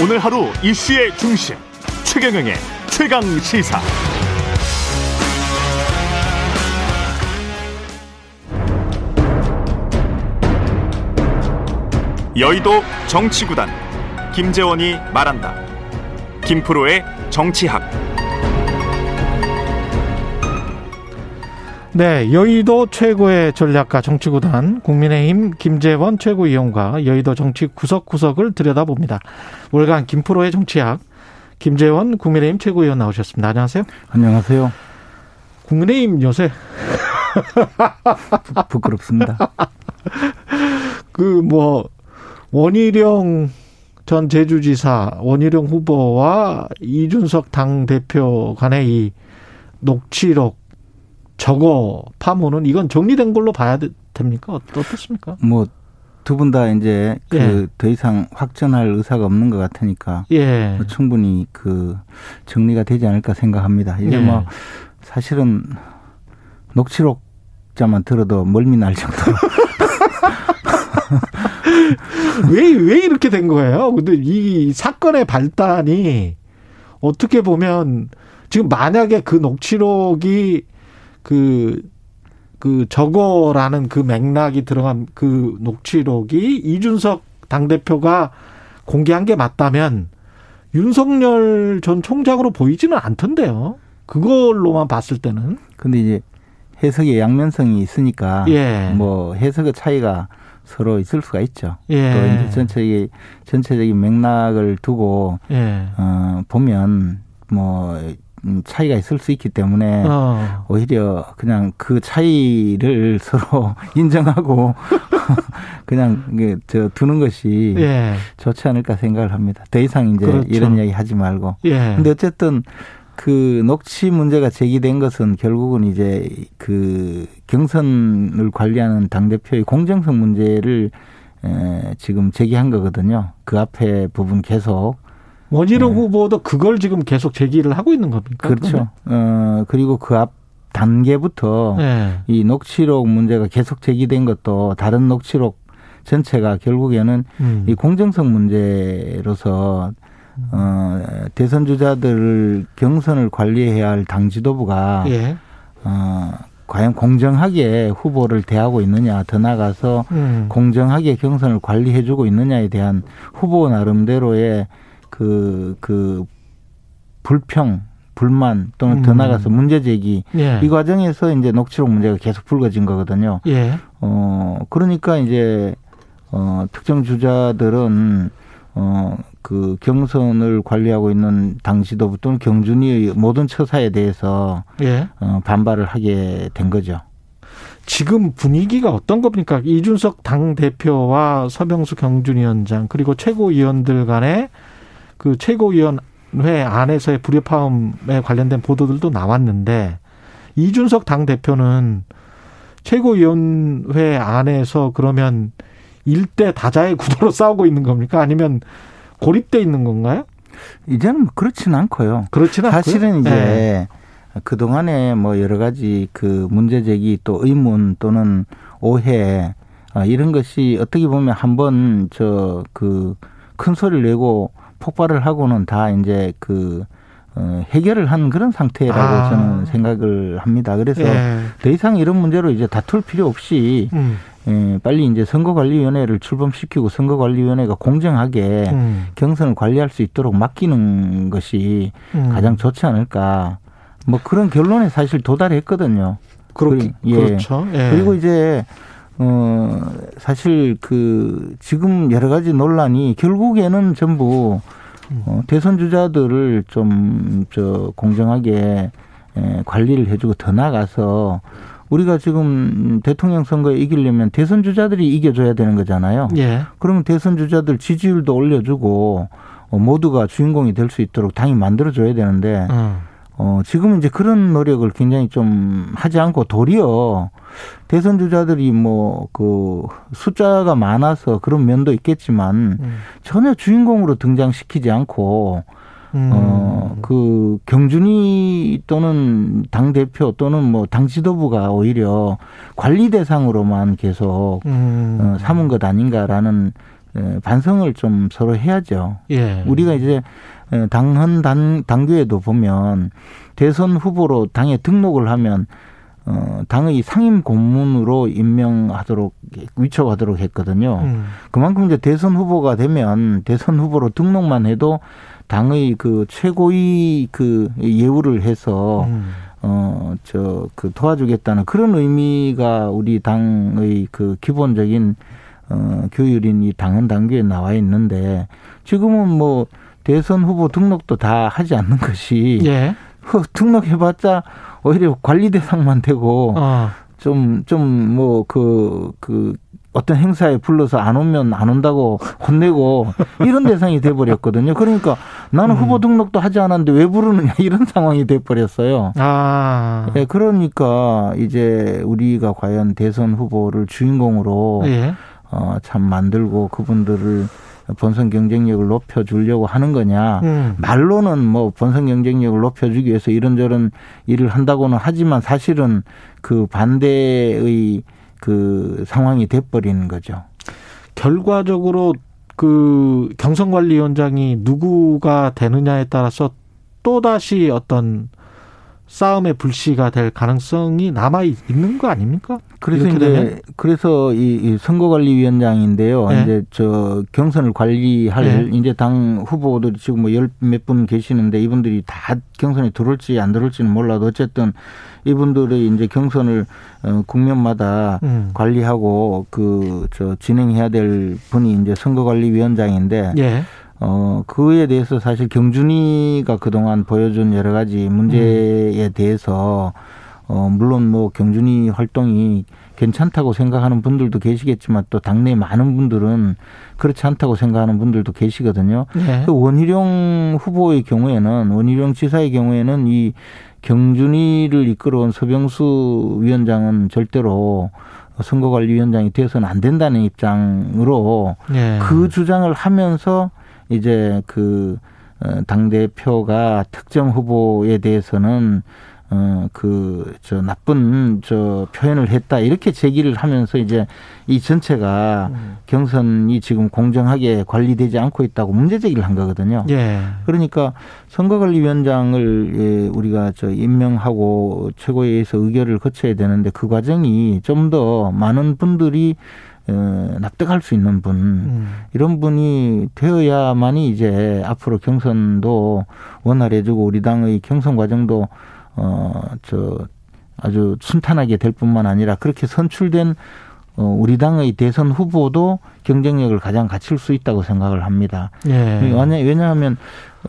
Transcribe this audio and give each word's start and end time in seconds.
오늘 0.00 0.20
하루 0.20 0.46
이슈의 0.62 1.16
중심 1.16 1.56
최경영의 2.04 2.54
최강 2.88 3.20
시사. 3.40 3.80
여의도 12.38 12.84
정치구단 13.08 13.68
김재원이 14.32 14.94
말한다. 15.12 15.56
김프로의 16.44 17.04
정치학. 17.30 18.07
네, 21.98 22.32
여의도 22.32 22.86
최고의 22.86 23.54
전략가 23.54 24.00
정치구단 24.02 24.82
국민의힘 24.82 25.50
김재원 25.58 26.16
최고위원과 26.16 27.04
여의도 27.06 27.34
정치 27.34 27.66
구석구석을 27.66 28.52
들여다봅니다. 28.52 29.18
월간 29.72 30.06
김프로의 30.06 30.52
정치학 30.52 31.00
김재원 31.58 32.16
국민의힘 32.16 32.60
최고위원 32.60 32.98
나오셨습니다. 32.98 33.48
안녕하세요. 33.48 33.82
안녕하세요. 34.10 34.70
국민의힘 35.66 36.22
요새 36.22 36.52
부, 38.68 38.78
끄럽습니다 38.78 39.36
그 41.10 41.42
뭐 41.42 41.88
원희룡 42.52 43.50
전 44.06 44.28
제주지사 44.28 45.18
원희룡 45.20 45.66
후보와 45.66 46.68
이준석 46.80 47.50
당 47.50 47.86
대표 47.86 48.54
간의 48.56 48.88
이 48.88 49.12
녹취록 49.80 50.67
저거 51.38 52.02
파문은 52.18 52.66
이건 52.66 52.90
정리된 52.90 53.32
걸로 53.32 53.52
봐야 53.52 53.78
됩니까? 54.12 54.52
어떻습니까? 54.54 55.36
뭐 55.40 55.66
두 56.24 56.36
분 56.36 56.50
다 56.50 56.68
이제 56.68 57.18
그더 57.30 57.88
예. 57.88 57.90
이상 57.90 58.26
확전할 58.32 58.88
의사가 58.88 59.24
없는 59.24 59.48
것 59.48 59.56
같으니까 59.56 60.26
예. 60.30 60.74
뭐 60.76 60.86
충분히 60.86 61.46
그 61.52 61.96
정리가 62.44 62.82
되지 62.82 63.06
않을까 63.06 63.32
생각합니다. 63.32 63.96
이제 63.98 64.16
예. 64.16 64.20
뭐 64.20 64.44
사실은 65.00 65.64
녹취록자만 66.74 68.04
들어도 68.04 68.44
멀미 68.44 68.76
날 68.76 68.94
정도로 68.94 69.36
왜, 72.50 72.72
왜 72.74 72.98
이렇게 73.04 73.30
된 73.30 73.48
거예요? 73.48 73.94
근데 73.94 74.12
이 74.14 74.70
사건의 74.74 75.24
발단이 75.24 76.36
어떻게 77.00 77.40
보면 77.40 78.10
지금 78.50 78.68
만약에 78.68 79.20
그 79.20 79.36
녹취록이 79.36 80.62
그, 81.28 81.82
그 82.58 82.86
저거라는 82.88 83.90
그 83.90 83.98
맥락이 83.98 84.64
들어간 84.64 85.06
그 85.12 85.58
녹취록이 85.60 86.56
이준석 86.56 87.22
당대표가 87.48 88.30
공개한 88.86 89.26
게 89.26 89.36
맞다면 89.36 90.08
윤석열 90.74 91.82
전 91.82 92.00
총장으로 92.00 92.50
보이지는 92.50 92.96
않던데요. 92.96 93.76
그걸로만 94.06 94.88
봤을 94.88 95.18
때는. 95.18 95.58
근데 95.76 96.00
이제 96.00 96.20
해석의 96.82 97.18
양면성이 97.18 97.82
있으니까 97.82 98.46
예. 98.48 98.90
뭐 98.96 99.34
해석의 99.34 99.74
차이가 99.74 100.28
서로 100.64 100.98
있을 100.98 101.20
수가 101.20 101.40
있죠. 101.40 101.76
예. 101.90 102.14
또 102.14 102.18
이제 102.26 102.50
전체적인 102.52 103.08
전체적인 103.44 104.00
맥락을 104.00 104.78
두고 104.80 105.40
예. 105.50 105.88
어 105.98 106.40
보면 106.48 107.20
뭐 107.52 107.98
음, 107.98 108.16
차이가 108.64 108.94
있을 108.96 109.18
수 109.18 109.32
있기 109.32 109.48
때문에 109.48 110.04
어. 110.06 110.64
오히려 110.68 111.26
그냥 111.36 111.72
그 111.76 112.00
차이를 112.00 113.18
서로 113.22 113.74
인정하고 113.94 114.74
그냥 115.86 116.24
저 116.66 116.88
두는 116.94 117.20
것이 117.20 117.74
예. 117.78 118.14
좋지 118.36 118.68
않을까 118.68 118.96
생각을 118.96 119.32
합니다. 119.32 119.64
더 119.70 119.78
이상 119.78 120.10
이제 120.14 120.26
그렇죠. 120.26 120.48
이런 120.48 120.76
이야기 120.76 120.90
하지 120.90 121.14
말고. 121.14 121.56
예. 121.64 121.94
근데 121.96 122.10
어쨌든 122.10 122.62
그 123.16 123.62
녹취 123.66 124.10
문제가 124.10 124.48
제기된 124.48 125.00
것은 125.00 125.36
결국은 125.36 125.84
이제 125.84 126.28
그 126.56 127.26
경선을 127.48 128.52
관리하는 128.52 129.08
당 129.08 129.28
대표의 129.28 129.64
공정성 129.64 130.18
문제를 130.20 130.90
에 131.44 131.94
지금 131.98 132.32
제기한 132.32 132.70
거거든요. 132.70 133.32
그 133.44 133.58
앞에 133.58 134.08
부분 134.08 134.42
계속 134.42 134.96
원희룡 135.50 135.90
네. 135.94 136.00
후보도 136.00 136.38
그걸 136.38 136.78
지금 136.78 137.00
계속 137.00 137.32
제기를 137.32 137.76
하고 137.76 137.92
있는 137.92 138.10
겁니까? 138.10 138.48
그렇죠. 138.48 138.88
어 139.06 139.64
그리고 139.68 139.96
그 139.96 140.14
앞 140.16 140.32
단계부터 140.72 141.76
네. 141.78 142.18
이 142.26 142.44
녹취록 142.44 143.08
문제가 143.08 143.46
계속 143.46 143.80
제기된 143.80 144.26
것도 144.26 144.74
다른 144.76 145.08
녹취록 145.08 145.58
전체가 146.04 146.58
결국에는 146.58 147.24
음. 147.40 147.64
이 147.66 147.74
공정성 147.74 148.30
문제로서 148.30 149.92
어, 150.52 151.02
대선 151.34 151.66
주자들 151.66 152.66
경선을 152.76 153.30
관리해야 153.30 153.90
할 153.90 154.04
당 154.04 154.28
지도부가 154.28 155.04
예. 155.08 155.36
어, 155.84 156.32
과연 156.66 156.92
공정하게 156.94 157.88
후보를 157.88 158.42
대하고 158.42 158.80
있느냐, 158.82 159.24
더 159.26 159.38
나가서 159.38 160.04
음. 160.12 160.46
공정하게 160.48 161.16
경선을 161.16 161.60
관리해주고 161.60 162.26
있느냐에 162.26 162.68
대한 162.68 163.02
후보 163.32 163.68
나름대로의 163.68 164.66
그, 165.10 165.76
그, 165.80 166.24
불평, 167.22 167.82
불만 168.18 168.72
또는 168.78 168.98
음. 168.98 169.02
더 169.02 169.14
나가서 169.14 169.48
문제 169.48 169.80
제기 169.80 170.24
예. 170.36 170.60
이 170.60 170.68
과정에서 170.68 171.32
이제 171.32 171.52
녹취록 171.52 171.88
문제가 171.88 172.16
계속 172.16 172.44
불거진 172.46 172.84
거거든요. 172.84 173.40
예. 173.46 173.78
어, 174.00 174.58
그러니까 174.70 175.18
이제 175.18 175.76
어, 176.32 176.66
특정 176.72 177.04
주자들은 177.04 178.30
어, 178.74 179.18
그 179.40 179.76
경선을 179.80 180.62
관리하고 180.62 181.12
있는 181.12 181.58
당 181.62 181.84
지도부 181.84 182.18
또는 182.18 182.40
경준이의 182.40 183.12
모든 183.14 183.46
처사에 183.46 183.90
대해서 183.90 184.64
예. 184.82 185.08
어, 185.20 185.40
반발을 185.44 185.84
하게 185.84 186.50
된 186.54 186.70
거죠. 186.70 187.00
지금 187.86 188.32
분위기가 188.32 188.90
어떤 188.90 189.22
겁니까? 189.22 189.62
이준석 189.64 190.24
당 190.24 190.56
대표와 190.56 191.48
서병수 191.48 191.94
경준 191.94 192.36
위원장 192.36 192.88
그리고 192.88 193.14
최고위원들 193.14 194.06
간의 194.06 194.48
그 195.18 195.36
최고위원회 195.36 196.62
안에서의 196.64 197.18
불협화음에 197.18 198.22
관련된 198.24 198.62
보도들도 198.62 199.10
나왔는데 199.10 199.98
이준석 200.56 201.04
당 201.04 201.26
대표는 201.26 202.04
최고위원회 202.84 204.16
안에서 204.16 204.92
그러면 204.94 205.52
일대 206.04 206.52
다자의 206.52 206.94
구도로 206.96 207.30
싸우고 207.32 207.66
있는 207.66 207.82
겁니까? 207.82 208.20
아니면 208.20 208.60
고립돼 209.20 209.60
있는 209.60 209.84
건가요? 209.84 210.24
이제는 210.86 211.22
뭐 211.22 211.30
그렇지는 211.34 211.78
않고요. 211.78 212.26
그렇지는 212.30 212.70
사실은 212.70 213.20
이제 213.20 213.30
네. 213.30 213.88
그 214.44 214.56
동안에 214.56 215.14
뭐 215.14 215.40
여러 215.40 215.58
가지 215.58 216.08
그 216.12 216.48
문제 216.50 216.82
제기 216.82 217.18
또 217.24 217.40
의문 217.44 217.96
또는 217.98 218.46
오해 218.80 219.54
아, 219.94 220.04
이런 220.04 220.32
것이 220.32 220.78
어떻게 220.80 221.06
보면 221.06 221.34
한번 221.34 222.08
저 222.10 222.64
그 222.72 223.14
큰 223.58 223.74
소리를 223.74 224.02
내고 224.02 224.52
폭발을 224.78 225.24
하고는 225.24 225.66
다 225.66 225.90
이제 225.90 226.32
그 226.38 226.84
어, 227.34 227.64
해결을 227.70 228.06
한 228.06 228.30
그런 228.30 228.50
상태라고 228.50 229.00
아. 229.00 229.30
저는 229.30 229.66
생각을 229.66 230.38
합니다. 230.38 230.76
그래서 230.76 231.02
예. 231.02 231.40
더 231.62 231.70
이상 231.70 231.96
이런 231.96 232.16
문제로 232.16 232.50
이제 232.50 232.66
다툴 232.66 233.00
필요 233.00 233.26
없이 233.26 233.88
음. 233.92 234.18
예, 234.48 234.78
빨리 234.82 235.06
이제 235.06 235.24
선거관리위원회를 235.24 236.20
출범시키고 236.20 236.88
선거관리위원회가 236.88 237.74
공정하게 237.74 238.70
음. 238.72 239.06
경선을 239.14 239.54
관리할 239.54 239.90
수 239.90 240.02
있도록 240.02 240.34
맡기는 240.34 241.30
것이 241.30 241.92
음. 242.14 242.30
가장 242.30 242.56
좋지 242.56 242.86
않을까. 242.86 243.58
뭐 244.06 244.18
그런 244.24 244.48
결론에 244.48 244.88
사실 244.88 245.20
도달했거든요. 245.20 246.16
그렇, 246.54 246.78
예. 247.04 247.14
그렇죠. 247.14 247.68
예. 247.72 247.90
그리고 247.90 248.14
이제 248.14 248.64
어 249.18 249.80
사실 250.18 250.76
그 250.80 251.54
지금 251.60 252.12
여러 252.12 252.28
가지 252.28 252.52
논란이 252.52 253.14
결국에는 253.18 253.94
전부 253.94 254.60
어, 255.26 255.42
대선 255.46 255.78
주자들을 255.78 256.64
좀 256.68 257.46
저 257.50 257.92
공정하게 257.96 258.90
에, 259.36 259.62
관리를 259.64 260.08
해주고 260.08 260.34
더 260.34 260.52
나가서 260.52 261.40
우리가 261.88 262.18
지금 262.18 263.00
대통령 263.02 263.44
선거에 263.44 263.78
이기려면 263.78 264.28
대선 264.30 264.62
주자들이 264.62 265.08
이겨줘야 265.16 265.54
되는 265.54 265.74
거잖아요. 265.76 266.28
예. 266.36 266.60
그러면 266.78 267.04
대선 267.04 267.38
주자들 267.38 267.78
지지율도 267.78 268.34
올려주고 268.34 269.28
어, 269.70 269.78
모두가 269.78 270.26
주인공이 270.26 270.74
될 270.74 270.90
수 270.90 271.00
있도록 271.02 271.34
당이 271.34 271.54
만들어줘야 271.54 272.12
되는데 272.14 272.66
음. 272.70 272.96
어, 273.40 273.60
지금 273.64 273.98
이제 273.98 274.08
그런 274.08 274.52
노력을 274.52 274.88
굉장히 274.90 275.28
좀 275.28 275.92
하지 275.94 276.18
않고 276.18 276.44
도리어 276.44 277.30
대선 277.86 278.18
주자들이 278.18 278.72
뭐 278.72 279.28
그 279.32 279.86
숫자가 280.12 280.74
많아서 280.74 281.38
그런 281.38 281.64
면도 281.66 281.92
있겠지만 281.92 282.78
음. 282.80 282.98
전혀 283.22 283.54
주인공으로 283.54 284.16
등장시키지 284.16 284.90
않고 284.90 285.62
음. 286.14 286.30
어, 286.32 286.96
그 287.02 287.58
경준이 287.66 288.82
또는 288.86 289.64
당 289.70 289.92
대표 289.92 290.32
또는 290.32 290.64
뭐당 290.64 291.06
지도부가 291.06 291.70
오히려 291.70 292.38
관리 292.76 293.10
대상으로만 293.10 293.96
계속 293.96 294.60
음. 294.66 295.18
어, 295.20 295.36
삼은 295.38 295.68
것 295.68 295.84
아닌가라는 295.84 296.72
반성을 297.42 297.94
좀 297.94 298.28
서로 298.30 298.56
해야죠. 298.56 299.16
예. 299.30 299.64
우리가 299.66 299.94
이제 299.94 300.22
당헌 300.90 301.42
당, 301.42 301.82
당규에도 301.86 302.40
보면 302.40 303.10
대선 303.56 303.96
후보로 303.96 304.48
당에 304.52 304.76
등록을 304.76 305.28
하면 305.30 305.66
어, 306.26 306.62
당의 306.68 307.02
상임 307.02 307.42
고문으로 307.42 308.28
임명하도록 308.28 309.34
위촉하도록 309.76 310.38
했거든요. 310.40 311.00
음. 311.02 311.24
그만큼 311.50 311.86
이제 311.86 311.96
대선 311.96 312.36
후보가 312.36 312.76
되면 312.76 313.42
대선 313.44 313.80
후보로 313.80 314.10
등록만 314.10 314.66
해도 314.66 315.00
당의 315.46 315.94
그 315.96 316.26
최고위 316.28 317.28
그 317.32 317.70
예우를 317.80 318.42
해서 318.42 319.04
음. 319.08 319.30
어 319.62 320.14
저 320.24 320.68
그 320.74 320.92
도와주겠다는 320.94 321.64
그런 321.64 321.94
의미가 321.94 322.90
우리 322.90 323.20
당의 323.20 324.06
그 324.10 324.36
기본적인 324.40 325.16
어 325.70 326.08
교율인 326.12 326.62
이 326.62 326.72
당헌 326.72 327.08
당규에 327.08 327.42
나와 327.42 327.72
있는데 327.74 328.46
지금은 328.84 329.28
뭐 329.28 329.66
대선 330.08 330.42
후보 330.42 330.68
등록도 330.68 331.16
다 331.16 331.50
하지 331.52 331.74
않는 331.74 331.98
것이 331.98 332.60
예. 332.64 332.96
등록해봤자 333.52 334.42
오히려 334.82 335.18
관리 335.20 335.50
대상만 335.50 336.00
되고 336.00 336.54
어. 336.56 336.88
좀좀 337.18 338.14
뭐 338.14 338.44
그그 338.44 339.12
그 339.20 339.52
어떤 339.92 340.16
행사에 340.16 340.56
불러서 340.56 340.96
안 340.96 341.16
오면 341.16 341.52
안 341.52 341.68
온다고 341.68 342.18
혼내고 342.46 343.12
이런 343.40 343.64
대상이 343.64 344.00
돼 344.00 344.14
버렸거든요. 344.14 344.72
그러니까 344.72 345.16
나는 345.50 345.76
음. 345.76 345.82
후보 345.82 345.98
등록도 345.98 346.40
하지 346.40 346.58
않았는데 346.58 346.92
왜 346.92 347.06
부르느냐 347.06 347.54
이런 347.58 347.84
상황이 347.84 348.26
돼 348.26 348.38
버렸어요. 348.38 349.12
아. 349.16 350.06
예, 350.16 350.24
그러니까 350.24 351.34
이제 351.36 352.00
우리가 352.06 352.54
과연 352.54 352.94
대선 352.94 353.34
후보를 353.34 353.86
주인공으로 353.86 354.84
예. 354.86 355.14
어, 355.50 355.76
참 355.82 356.00
만들고 356.00 356.68
그분들을 356.68 357.46
본선 357.96 358.30
경쟁력을 358.30 358.86
높여주려고 358.86 359.66
하는 359.66 359.92
거냐. 359.92 360.40
음. 360.42 360.74
말로는 360.78 361.44
뭐 361.44 361.70
본선 361.70 362.06
경쟁력을 362.06 362.60
높여주기 362.60 363.08
위해서 363.08 363.30
이런저런 363.30 363.90
일을 364.26 364.48
한다고는 364.48 364.98
하지만 365.00 365.40
사실은 365.40 366.02
그 366.42 366.66
반대의 366.66 368.02
그 368.40 369.04
상황이 369.06 369.46
돼버리는 369.46 370.06
거죠. 370.08 370.42
결과적으로 371.14 372.14
그 372.56 373.28
경선관리위원장이 373.38 374.58
누구가 374.60 375.52
되느냐에 375.54 376.06
따라서 376.10 376.50
또다시 377.02 377.70
어떤 377.70 378.28
싸움의 379.08 379.54
불씨가 379.54 380.10
될 380.10 380.30
가능성이 380.30 381.10
남아 381.10 381.42
있는 381.68 381.98
거 381.98 382.08
아닙니까? 382.08 382.58
그래서 382.78 383.08
이제 383.08 383.18
되면? 383.18 383.60
그래서 383.76 384.32
이, 384.34 384.54
이 384.56 384.78
선거관리위원장인데요. 384.78 386.28
네. 386.28 386.42
이제 386.42 386.62
저 386.70 387.24
경선을 387.32 387.72
관리할 387.72 388.44
네. 388.70 388.76
이제 388.78 388.92
당 388.92 389.44
후보들이 389.46 389.98
지금 389.98 390.20
뭐 390.22 390.32
열 390.32 390.50
몇 390.60 390.84
분 390.86 391.06
계시는데 391.06 391.60
이분들이 391.60 392.02
다 392.06 392.36
경선에 392.58 392.90
들어올지 392.90 393.40
안 393.40 393.52
들어올지는 393.52 393.90
몰라도 393.90 394.26
어쨌든 394.26 394.72
이분들의 395.24 395.86
이제 395.88 396.06
경선을 396.06 396.66
어, 397.02 397.22
국면마다 397.26 398.20
음. 398.22 398.50
관리하고 398.54 399.46
그 399.50 400.06
저 400.14 400.36
진행해야 400.38 400.88
될 400.90 401.36
분이 401.50 401.72
이제 401.82 401.94
선거관리위원장인데. 401.96 403.32
네. 403.36 403.62
어, 404.00 404.42
그에 404.46 404.86
대해서 404.86 405.18
사실 405.18 405.48
경준이가 405.48 406.58
그동안 406.58 407.04
보여준 407.04 407.54
여러 407.54 407.72
가지 407.72 408.08
문제에 408.08 409.06
음. 409.06 409.12
대해서 409.12 409.92
어, 410.46 410.70
물론 410.70 411.10
뭐 411.10 411.28
경준이 411.28 411.90
활동이 411.90 412.64
괜찮다고 412.96 413.52
생각하는 413.52 414.02
분들도 414.02 414.38
계시겠지만 414.38 415.04
또 415.10 415.20
당내 415.20 415.54
많은 415.54 415.94
분들은 415.96 416.56
그렇지 416.96 417.26
않다고 417.26 417.54
생각하는 417.54 417.98
분들도 417.98 418.32
계시거든요. 418.32 419.06
네. 419.14 419.42
그 419.46 419.52
원희룡 419.52 420.58
후보의 420.60 421.02
경우에는 421.04 421.70
원희룡 421.70 422.14
지사의 422.14 422.50
경우에는 422.50 423.06
이 423.06 423.34
경준이를 423.82 424.88
이끌어온 424.88 425.30
서병수 425.30 426.38
위원장은 426.40 427.10
절대로 427.10 427.90
선거관리위원장이 428.40 429.30
되어서는 429.30 429.68
안 429.68 429.80
된다는 429.80 430.22
입장으로 430.22 431.56
네. 431.70 431.98
그 432.02 432.28
주장을 432.28 432.72
하면서 432.72 433.50
이제 433.88 434.42
그 434.46 434.98
어, 435.40 435.62
당 435.66 435.88
대표가 435.88 436.84
특정 436.90 437.30
후보에 437.30 437.98
대해서는 437.98 438.82
어, 439.30 439.68
그, 439.74 440.34
저, 440.40 440.62
나쁜, 440.62 441.42
저, 441.44 441.86
표현을 441.92 442.30
했다. 442.30 442.60
이렇게 442.60 442.92
제기를 442.92 443.34
하면서 443.34 443.76
이제 443.76 444.06
이 444.46 444.58
전체가 444.58 445.50
음. 445.52 445.76
경선이 445.84 446.62
지금 446.62 446.88
공정하게 446.88 447.64
관리되지 447.66 448.18
않고 448.18 448.42
있다고 448.44 448.72
문제 448.72 448.98
제기를 448.98 449.22
한 449.22 449.34
거거든요. 449.34 449.84
예. 449.90 450.20
그러니까 450.46 450.94
선거관리위원장을 451.28 452.72
예, 452.74 453.08
우리가 453.08 453.52
저 453.54 453.70
임명하고 453.70 454.92
최고위에서 454.96 455.58
의결을 455.58 455.98
거쳐야 455.98 456.32
되는데 456.34 456.70
그 456.70 456.88
과정이 456.88 457.60
좀 457.62 457.90
더 457.90 458.30
많은 458.32 458.76
분들이 458.76 459.34
어, 459.34 459.77
납득할 459.92 460.82
수 460.82 460.94
있는 460.94 461.20
분 461.20 461.36
음. 461.36 461.94
이런 462.12 462.40
분이 462.40 463.08
되어야만이 463.14 464.10
이제 464.10 464.62
앞으로 464.66 464.98
경선도 464.98 466.04
원활해지고 466.42 467.04
우리 467.04 467.22
당의 467.22 467.60
경선 467.60 467.96
과정도 467.96 468.48
어저 468.94 470.06
아주 470.56 470.96
순탄하게 471.00 471.56
될 471.56 471.72
뿐만 471.72 472.06
아니라 472.06 472.34
그렇게 472.34 472.66
선출된 472.66 473.34
어, 473.96 474.16
우리 474.16 474.38
당의 474.38 474.72
대선 474.72 475.10
후보도 475.10 475.80
경쟁력을 476.04 476.56
가장 476.60 476.86
갖출 476.86 477.18
수 477.18 477.32
있다고 477.32 477.62
생각을 477.62 478.04
합니다. 478.04 478.50
예. 478.68 479.00
왜냐하면 479.42 479.96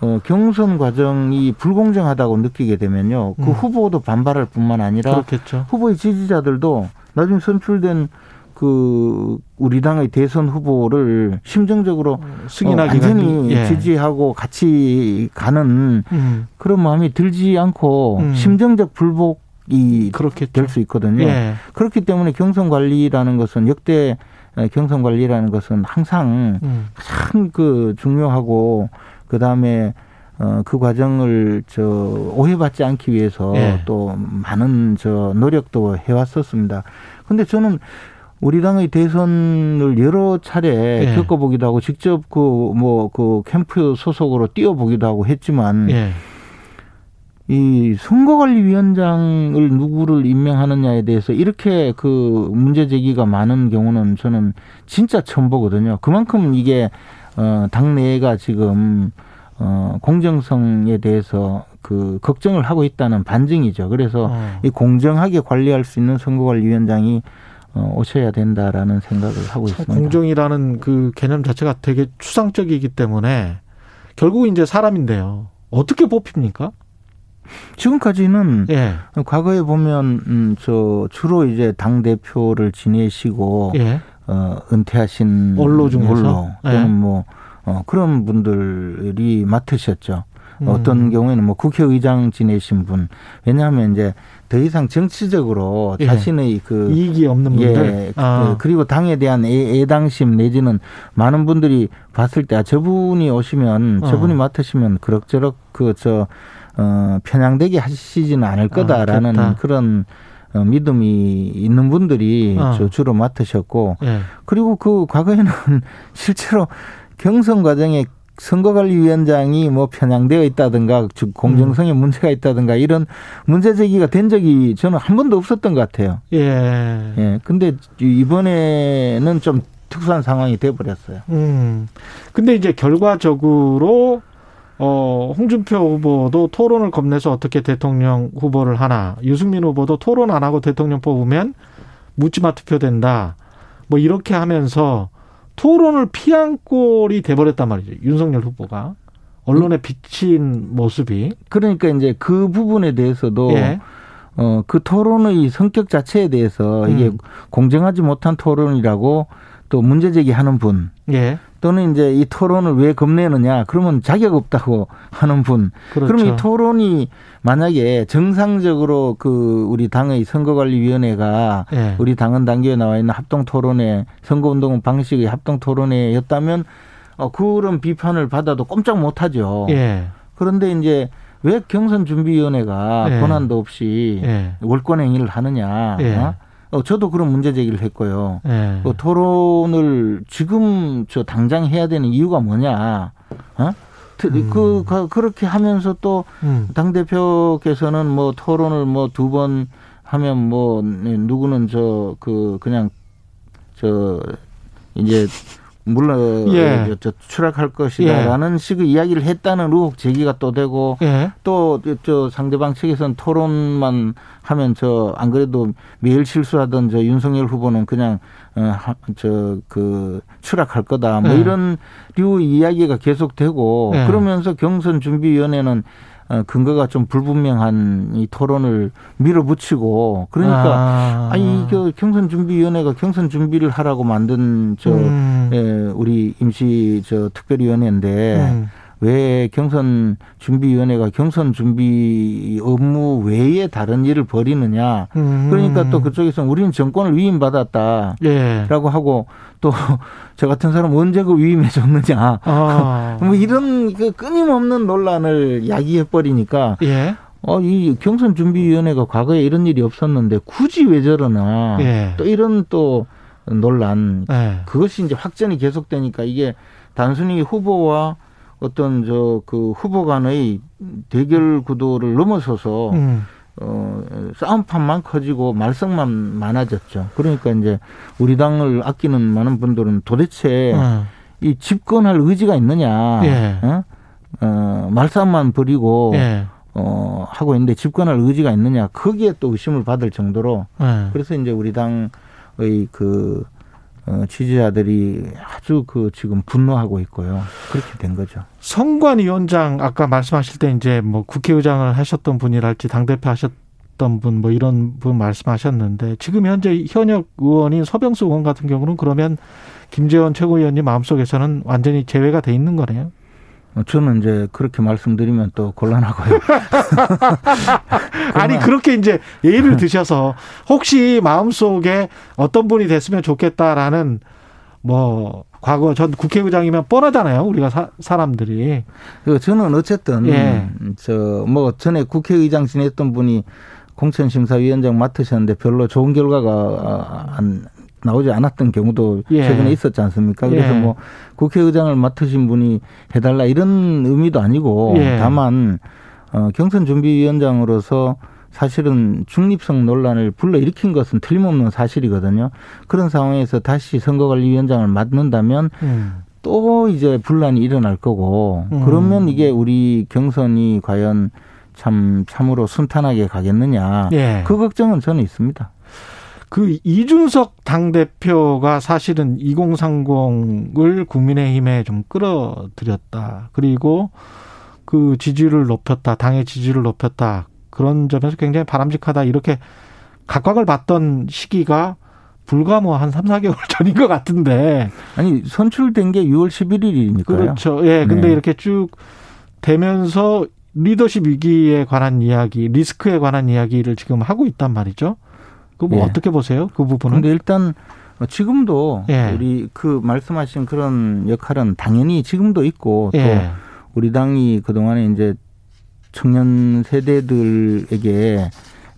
어, 0.02 0.20
경선 0.24 0.78
과정이 0.78 1.54
불공정하다고 1.54 2.38
느끼게 2.38 2.76
되면요, 2.76 3.34
그 3.36 3.44
음. 3.44 3.52
후보도 3.52 4.02
반발할 4.02 4.46
뿐만 4.46 4.82
아니라 4.82 5.12
그렇겠죠. 5.12 5.66
후보의 5.70 5.98
지지자들도 5.98 6.90
나중에 7.16 7.40
선출된 7.40 8.10
그 8.60 9.38
우리 9.56 9.80
당의 9.80 10.10
대선 10.10 10.50
후보를 10.50 11.40
심정적으로 11.46 12.16
어, 12.16 12.22
승인하기 12.50 12.90
어, 12.90 13.02
완전히 13.02 13.52
예. 13.52 13.66
지지하고 13.68 14.34
같이 14.34 15.30
가는 15.34 16.04
음. 16.12 16.48
그런 16.58 16.82
마음이 16.82 17.14
들지 17.14 17.58
않고 17.58 18.18
음. 18.20 18.34
심정적 18.36 18.94
불복이 18.94 20.12
그렇게 20.12 20.46
될 20.46 20.68
수 20.68 20.82
있거든요. 20.82 21.24
예. 21.24 21.54
그렇기 21.72 22.02
때문에 22.02 22.34
경선 22.34 22.70
관리라는 22.70 23.38
것은 23.38 23.70
역대 23.70 24.18
경선 24.74 25.04
관리라는 25.04 25.52
것은 25.52 25.86
항상 25.86 26.60
음. 26.62 26.88
가장 26.96 27.52
그 27.54 27.96
중요하고 27.98 28.90
그 29.30 29.40
다음에 29.40 29.94
어, 30.38 30.64
그 30.66 30.80
과정을 30.80 31.64
저 31.68 31.82
오해받지 31.82 32.84
않기 32.84 33.14
위해서 33.14 33.54
예. 33.56 33.82
또 33.86 34.18
많은 34.18 34.98
저 35.00 35.32
노력도 35.34 35.96
해왔었습니다. 35.96 36.84
근데 37.26 37.46
저는 37.46 37.80
우리 38.42 38.62
당의 38.62 38.88
대선을 38.88 39.98
여러 40.00 40.38
차례 40.42 41.10
예. 41.12 41.16
겪어보기도 41.16 41.66
하고 41.66 41.82
직접 41.82 42.24
그 42.30 42.40
뭐그 42.40 42.78
뭐 42.80 43.10
그 43.10 43.42
캠프 43.46 43.96
소속으로 43.98 44.48
뛰어보기도 44.48 45.06
하고 45.08 45.26
했지만 45.26 45.90
예. 45.90 46.12
이 47.50 47.96
선거관리위원장을 48.00 49.70
누구를 49.72 50.26
임명하느냐에 50.26 51.02
대해서 51.02 51.34
이렇게 51.34 51.94
그 51.98 52.50
문제 52.54 52.88
제기가 52.88 53.26
많은 53.26 53.72
경우는 53.72 54.18
저는 54.18 54.54
진짜 54.86 55.22
처음 55.22 55.50
보거든요. 55.50 55.98
그만큼 56.00 56.54
이게 56.54 56.92
어 57.36 57.66
당내가 57.72 58.38
지금 58.38 59.12
어 59.58 59.98
공정성에 60.02 61.00
대해서 61.00 61.66
그 61.82 62.20
걱정을 62.22 62.62
하고 62.62 62.84
있다는 62.84 63.24
반증이죠. 63.24 63.90
그래서 63.90 64.30
어. 64.32 64.60
이 64.64 64.70
공정하게 64.70 65.40
관리할 65.42 65.84
수 65.84 66.00
있는 66.00 66.20
선거관리위원장이 66.20 67.18
어, 67.18 67.30
오셔야 67.76 68.32
된다라는 68.32 69.00
생각을 69.02 69.36
하고 69.50 69.68
있습니다. 69.68 69.94
공정이라는 69.94 70.80
그 70.80 71.12
개념 71.16 71.44
자체가 71.44 71.76
되게 71.82 72.08
추상적이기 72.18 72.90
때문에 72.90 73.58
결국 74.16 74.48
이제 74.48 74.66
사람인데요. 74.66 75.48
어떻게 75.70 76.08
뽑힙니까? 76.08 76.72
지금까지는 77.78 78.68
예. 78.70 78.94
과거에 79.26 79.62
보면 79.62 80.06
음, 80.28 80.56
저 80.60 81.08
주로 81.12 81.46
이제 81.46 81.72
당 81.72 82.02
대표를 82.02 82.72
지내시고 82.72 83.74
예. 83.76 84.02
어, 84.28 84.58
은퇴하신 84.72 85.56
언로 85.58 85.90
중에서 85.90 86.12
언로 86.12 86.52
또는 86.62 86.84
예. 86.84 86.86
뭐 86.86 87.26
어, 87.66 87.84
그런 87.86 88.26
분들이 88.26 89.46
맡으셨죠. 89.46 90.26
음. 90.62 90.68
어떤 90.68 91.10
경우에는 91.10 91.44
뭐 91.44 91.56
국회의장 91.56 92.32
지내신 92.32 92.86
분 92.86 93.08
왜냐하면 93.46 93.94
이제 93.94 94.14
더 94.48 94.58
이상 94.58 94.88
정치적으로 94.88 95.98
예. 96.00 96.06
자신의 96.06 96.62
그 96.64 96.92
이익이 96.92 97.28
없는 97.28 97.56
분들 97.56 97.86
예, 97.86 98.14
아. 98.16 98.50
그, 98.50 98.58
그리고 98.58 98.84
당에 98.84 99.18
대한 99.18 99.46
애, 99.46 99.86
당심 99.86 100.38
내지는 100.38 100.80
많은 101.14 101.46
분들이 101.46 101.88
봤을 102.14 102.46
때 102.46 102.56
아, 102.56 102.64
저분이 102.64 103.30
오시면 103.30 104.04
어. 104.04 104.08
저분이 104.08 104.34
맡으시면 104.34 105.00
그럭저럭 105.00 105.56
그저 105.72 106.28
어, 106.78 107.20
편향되게 107.24 107.78
하시지는 107.78 108.44
않을 108.48 108.70
거다라는 108.70 109.40
아, 109.40 109.56
그런 109.56 110.06
어, 110.54 110.64
믿음이 110.64 111.52
있는 111.54 111.90
분들이 111.90 112.58
어. 112.60 112.90
주로 112.90 113.14
맡으셨고 113.14 113.98
예. 114.04 114.20
그리고 114.46 114.76
그 114.76 115.06
과거에는 115.06 115.46
실제로 116.14 116.68
경선 117.18 117.64
과정에 117.64 118.06
선거관리위원장이 118.40 119.70
뭐 119.70 119.88
편향되어 119.92 120.44
있다든가 120.44 121.10
즉 121.14 121.34
공정성에 121.34 121.92
음. 121.92 121.98
문제가 121.98 122.30
있다든가 122.30 122.76
이런 122.76 123.06
문제 123.46 123.76
제기가 123.76 124.08
된 124.08 124.30
적이 124.30 124.76
저는 124.76 124.98
한 124.98 125.16
번도 125.16 125.38
없었던 125.38 125.74
것 125.74 125.80
같아요. 125.80 126.22
예. 126.34 126.40
예. 127.18 127.40
근데 127.44 127.74
이번에는 128.00 129.42
좀 129.42 129.62
특수한 129.90 130.22
상황이 130.22 130.58
돼 130.58 130.72
버렸어요. 130.72 131.22
음. 131.30 131.88
근데 132.32 132.56
이제 132.56 132.72
결과적으로 132.72 134.22
어, 134.78 135.34
홍준표 135.38 135.76
후보도 135.76 136.48
토론을 136.48 136.90
겁내서 136.92 137.32
어떻게 137.32 137.60
대통령 137.62 138.32
후보를 138.34 138.76
하나, 138.76 139.18
유승민 139.24 139.66
후보도 139.66 139.98
토론 139.98 140.32
안 140.32 140.44
하고 140.44 140.62
대통령 140.62 141.02
뽑으면 141.02 141.54
묻지마 142.16 142.54
투표된다. 142.54 143.36
뭐 143.88 144.00
이렇게 144.00 144.36
하면서 144.36 145.10
토론을 145.60 146.08
피한 146.14 146.58
꼴이 146.64 147.22
돼버렸단 147.22 147.68
말이죠. 147.68 147.92
윤석열 148.02 148.44
후보가. 148.44 148.96
언론에 149.44 149.78
비친 149.82 150.74
모습이. 150.74 151.34
그러니까 151.50 151.90
이제 151.90 152.16
그 152.18 152.48
부분에 152.50 152.94
대해서도 152.94 153.52
예. 153.56 153.82
어, 154.38 154.64
그 154.68 154.80
토론의 154.82 155.50
성격 155.50 155.90
자체에 155.90 156.30
대해서 156.30 156.88
이게 156.88 157.08
음. 157.08 157.18
공정하지 157.50 158.02
못한 158.02 158.38
토론이라고 158.38 159.28
또 159.68 159.82
문제 159.82 160.14
제기하는 160.14 160.60
분. 160.60 160.92
예. 161.12 161.40
또는 161.62 161.92
이제 161.92 162.14
이 162.14 162.26
토론을 162.30 162.76
왜 162.76 162.94
겁내느냐 162.94 163.66
그러면 163.66 164.02
자격 164.02 164.34
없다고 164.36 164.88
하는 165.12 165.44
분 165.44 165.72
그렇죠. 165.94 166.14
그러면 166.14 166.34
이 166.34 166.38
토론이 166.38 167.10
만약에 167.42 168.06
정상적으로 168.06 169.16
그 169.18 169.66
우리 169.70 169.88
당의 169.88 170.24
선거관리위원회가 170.26 171.66
예. 171.74 171.96
우리 171.98 172.16
당헌 172.16 172.46
단계에 172.46 172.76
나와 172.76 172.98
있는 172.98 173.14
합동 173.14 173.46
토론회 173.46 174.06
선거운동 174.22 174.82
방식의 174.82 175.26
합동 175.26 175.60
토론회였다면 175.60 176.66
어 177.18 177.32
그런 177.32 177.82
비판을 177.82 178.30
받아도 178.30 178.66
꼼짝 178.66 179.00
못하죠. 179.00 179.68
예. 179.70 180.08
그런데 180.36 180.72
이제 180.72 181.10
왜 181.44 181.62
경선 181.68 182.06
준비위원회가 182.06 183.08
예. 183.10 183.20
권한도 183.22 183.58
없이 183.58 184.22
예. 184.24 184.56
월권 184.62 185.00
행위를 185.00 185.28
하느냐? 185.28 185.98
예. 186.02 186.16
어? 186.16 186.36
어, 186.72 186.84
저도 186.84 187.10
그런 187.10 187.32
문제 187.32 187.52
제기를 187.54 187.82
했고요. 187.82 188.42
네. 188.44 188.82
그 188.84 188.94
토론을 188.96 190.24
지금 190.30 191.06
저 191.10 191.24
당장 191.24 191.66
해야 191.66 191.88
되는 191.88 192.10
이유가 192.10 192.40
뭐냐? 192.40 193.12
어? 193.58 193.72
음. 194.26 194.50
그, 194.50 194.84
그, 194.86 195.08
그렇게 195.08 195.46
하면서 195.46 195.96
또, 196.02 196.26
음. 196.44 196.68
당대표께서는 196.74 198.06
뭐 198.08 198.34
토론을 198.36 198.86
뭐 198.86 199.08
두 199.08 199.30
번 199.30 199.68
하면 200.04 200.50
뭐, 200.50 200.82
누구는 200.84 201.68
저, 201.70 202.16
그, 202.20 202.58
그냥, 202.60 202.90
저, 203.80 204.20
이제 204.96 205.28
물론 205.90 206.52
예. 206.54 206.96
저, 207.00 207.12
추락할 207.28 207.70
것이다라는 207.70 208.54
예. 208.54 208.58
식의 208.58 208.90
이야기를 208.90 209.24
했다는 209.24 209.66
의혹 209.74 209.98
제기가 209.98 210.36
또 210.40 210.52
되고 210.52 210.98
예. 211.02 211.32
또저 211.44 212.30
상대방 212.32 212.74
측에서는 212.74 213.16
토론만 213.16 214.14
하면 214.42 214.76
저 214.76 215.14
안 215.18 215.32
그래도 215.32 215.74
매일 216.00 216.26
실수하던 216.26 216.90
저 216.90 217.00
윤석열 217.04 217.46
후보는 217.46 217.86
그냥 217.86 218.20
어, 218.56 218.76
저그 219.16 220.22
추락할 220.42 220.84
거다 220.84 221.22
뭐 221.22 221.32
예. 221.32 221.36
이런 221.36 221.78
류 222.16 222.42
이야기가 222.42 222.98
계속되고 222.98 223.94
예. 223.96 224.08
그러면서 224.08 224.54
경선 224.54 225.02
준비위원회는 225.02 225.80
어, 225.80 225.84
근거가 226.46 226.88
좀 226.88 227.08
불분명한 227.08 228.12
이 228.16 228.28
토론을 228.30 228.92
밀어붙이고 229.18 230.28
그러니까 230.30 231.30
아. 231.32 231.36
니 231.36 231.64
이거 231.64 231.92
경선 231.96 232.30
준비위원회가 232.30 232.94
경선 232.94 233.30
준비를 233.30 233.70
하라고 233.70 234.04
만든 234.04 234.78
저 234.80 234.92
음. 234.92 235.50
예, 235.52 235.92
우리 235.96 236.36
임시 236.40 237.02
저 237.06 237.30
특별위원회인데 237.30 238.36
음. 238.52 238.70
왜 239.02 239.48
경선 239.54 240.18
준비위원회가 240.40 241.10
경선 241.10 241.54
준비 241.54 242.60
업무 242.62 243.20
외에 243.20 243.68
다른 243.68 244.04
일을 244.04 244.26
벌이느냐. 244.26 245.08
음. 245.16 245.48
그러니까 245.50 245.90
또 245.90 246.02
그쪽에서 246.02 246.44
우리는 246.44 246.72
정권을 246.72 247.16
위임받았다라고 247.16 248.18
예. 248.26 248.68
하고 248.70 249.28
또 249.62 249.72
저 250.36 250.48
같은 250.48 250.72
사람 250.74 250.96
언제 250.96 251.24
그 251.24 251.38
위임해 251.38 251.70
줬느냐. 251.70 252.40
아. 252.44 253.18
뭐 253.24 253.36
이런 253.36 253.94
그 253.94 254.12
끊임없는 254.12 254.86
논란을 254.86 255.70
야기해 255.70 256.06
버리니까 256.06 256.78
예. 256.84 257.16
어, 257.42 257.62
이 257.62 257.96
경선 258.00 258.36
준비위원회가 258.36 259.06
과거에 259.06 259.42
이런 259.42 259.66
일이 259.66 259.82
없었는데 259.82 260.40
굳이 260.44 260.86
왜 260.86 261.02
저러나. 261.02 261.78
예. 261.80 262.14
또 262.18 262.26
이런 262.26 262.66
또 262.70 263.06
논란. 263.46 264.26
예. 264.30 264.60
그것이 264.66 265.06
이제 265.06 265.16
확전이 265.16 265.58
계속되니까 265.58 266.24
이게 266.24 266.54
단순히 266.96 267.42
후보와 267.42 268.18
어떤 268.60 269.06
저 269.06 269.42
그 269.46 269.72
후보 269.72 270.06
간의 270.06 270.60
대결 271.10 271.62
구도를 271.62 272.14
넘어서서 272.16 272.92
음. 272.92 273.24
어, 273.62 274.04
싸움판만 274.38 275.04
커지고 275.04 275.54
말썽만 275.54 276.10
많아졌죠. 276.10 277.08
그러니까 277.16 277.52
이제 277.52 277.80
우리 278.18 278.38
당을 278.38 278.82
아끼는 278.86 279.22
많은 279.22 279.60
분들은 279.60 280.02
도대체 280.06 280.74
음. 280.74 281.04
이 281.42 281.56
집권할 281.58 282.18
의지가 282.20 282.56
있느냐, 282.56 283.22
예. 283.26 283.60
어? 283.62 283.84
어, 284.42 284.90
말싸움만 284.92 285.52
벌이고 285.54 286.12
예. 286.16 286.46
어, 286.74 287.26
하고 287.30 287.56
있는데 287.56 287.76
집권할 287.76 288.18
의지가 288.20 288.52
있느냐, 288.52 288.88
거기에 288.88 289.34
또 289.40 289.52
의심을 289.52 289.84
받을 289.84 290.12
정도로 290.12 290.66
예. 290.82 291.10
그래서 291.12 291.36
이제 291.36 291.52
우리 291.52 291.72
당의 291.74 292.10
그 292.92 293.44
어, 293.46 293.59
지지자들이 294.28 295.24
아주 295.46 295.84
그 295.86 296.10
지금 296.14 296.42
분노하고 296.46 297.00
있고요. 297.02 297.42
그렇게 297.72 297.98
된 297.98 298.16
거죠. 298.16 298.42
선관위원장 298.60 299.78
아까 299.82 300.08
말씀하실 300.08 300.60
때 300.60 300.72
이제 300.72 301.02
뭐 301.02 301.24
국회의장을 301.24 301.98
하셨던 301.98 302.38
분이랄지 302.38 302.88
당대표 302.88 303.30
하셨던 303.30 304.20
분 304.22 304.42
뭐 304.42 304.52
이런 304.52 304.98
분 305.00 305.18
말씀하셨는데 305.18 306.16
지금 306.20 306.46
현재 306.46 306.86
현역 306.90 307.28
의원인 307.38 307.84
서병수 307.84 308.26
의원 308.26 308.44
같은 308.44 308.68
경우는 308.68 308.98
그러면 308.98 309.38
김재원 309.92 310.34
최고위원님 310.34 310.86
마음속에서는 310.86 311.64
완전히 311.66 312.06
제외가 312.06 312.42
돼 312.42 312.54
있는 312.54 312.76
거네요. 312.76 313.12
어, 313.76 313.84
저는 313.86 314.20
이제 314.20 314.48
그렇게 314.52 314.82
말씀드리면 314.82 315.52
또 315.56 315.72
곤란하고요. 315.72 316.40
아니 318.34 318.58
그렇게 318.60 318.94
이제 318.94 319.20
예의를 319.44 319.78
드셔서 319.78 320.36
혹시 320.68 321.22
마음속에 321.24 322.10
어떤 322.36 322.68
분이 322.68 322.88
됐으면 322.88 323.22
좋겠다라는 323.22 324.20
뭐 324.82 325.46
과거 325.62 325.94
전 325.94 326.12
국회의장이면 326.12 326.86
뻔하잖아요. 326.88 327.42
우리가 327.44 327.70
사, 327.70 327.90
사람들이. 328.00 328.84
그 329.26 329.40
저는 329.40 329.76
어쨌든 329.76 330.28
예. 330.28 330.70
저뭐 330.98 331.74
전에 331.78 332.04
국회의장 332.04 332.66
지냈던 332.66 333.14
분이 333.14 333.44
공천심사위원장 333.96 334.98
맡으셨는데 334.98 335.56
별로 335.56 335.88
좋은 335.88 336.14
결과가 336.14 337.34
안 337.36 337.66
나오지 338.04 338.32
않았던 338.32 338.72
경우도 338.72 339.24
예. 339.32 339.44
최근에 339.44 339.72
있었지 339.72 340.02
않습니까? 340.02 340.48
그래서 340.48 340.76
예. 340.76 340.80
뭐 340.80 340.96
국회의장을 341.36 341.94
맡으신 341.96 342.48
분이 342.48 342.82
해달라 343.16 343.46
이런 343.46 344.06
의미도 344.06 344.40
아니고 344.40 344.96
예. 344.98 345.18
다만 345.20 345.80
어, 346.32 346.50
경선 346.54 346.86
준비위원장으로서 346.86 348.18
사실은 348.52 349.26
중립성 349.28 349.86
논란을 349.86 350.32
불러일으킨 350.32 350.92
것은 350.92 351.20
틀림없는 351.20 351.70
사실이거든요. 351.70 352.50
그런 352.88 353.10
상황에서 353.10 353.60
다시 353.60 354.00
선거관리위원장을 354.00 354.88
맡는다면 354.88 355.70
음. 355.84 356.14
또 356.42 356.88
이제 356.88 357.18
분란이 357.18 357.60
일어날 357.60 357.96
거고 357.96 358.66
음. 358.72 358.86
그러면 358.86 359.30
이게 359.30 359.50
우리 359.50 360.06
경선이 360.10 360.82
과연 360.84 361.32
참 361.74 362.26
참으로 362.28 362.68
순탄하게 362.68 363.28
가겠느냐 363.28 364.10
예. 364.14 364.44
그 364.46 364.58
걱정은 364.58 365.00
저는 365.00 365.24
있습니다. 365.24 365.72
그 366.50 366.80
이준석 366.84 367.64
당대표가 367.64 368.80
사실은 368.80 369.38
2030을 369.38 371.08
국민의힘에 371.08 371.84
좀 371.84 372.04
끌어들였다. 372.08 373.50
그리고 373.54 374.10
그 374.86 375.16
지지율을 375.20 375.68
높였다. 375.68 376.16
당의 376.16 376.46
지지율을 376.46 376.82
높였다. 376.82 377.48
그런 377.70 378.10
점에서 378.10 378.36
굉장히 378.36 378.66
바람직하다. 378.66 379.26
이렇게 379.26 379.60
각광을 380.26 380.66
받던 380.66 381.28
시기가 381.30 381.96
불과 382.48 382.82
뭐 382.82 382.98
한 382.98 383.12
3, 383.12 383.26
4개월 383.26 383.56
전인 383.70 383.94
것 383.94 384.08
같은데. 384.08 384.90
아니, 385.16 385.44
선출된 385.46 386.12
게 386.12 386.24
6월 386.24 386.48
11일이니까요. 386.50 387.26
그렇죠. 387.26 387.86
예. 387.86 388.08
근데 388.08 388.28
네. 388.28 388.34
이렇게 388.34 388.54
쭉 388.54 388.90
되면서 389.62 390.48
리더십 390.74 391.28
위기에 391.28 391.86
관한 391.86 392.24
이야기, 392.24 392.68
리스크에 392.68 393.20
관한 393.20 393.50
이야기를 393.50 393.96
지금 393.96 394.22
하고 394.22 394.48
있단 394.48 394.74
말이죠. 394.74 395.18
그뭐 395.80 395.98
예. 395.98 396.02
어떻게 396.02 396.30
보세요? 396.30 396.70
그 396.76 396.86
부분은? 396.86 397.16
근데 397.18 397.30
일단 397.30 397.74
지금도 398.28 399.06
예. 399.10 399.32
우리 399.34 399.70
그 399.74 400.00
말씀하신 400.04 400.66
그런 400.66 401.28
역할은 401.30 401.76
당연히 401.78 402.22
지금도 402.22 402.66
있고 402.66 403.10
또 403.14 403.18
예. 403.18 403.50
우리 403.96 404.12
당이 404.12 404.62
그동안에 404.62 405.06
이제 405.06 405.34
청년 406.12 406.84
세대들에게 406.84 408.50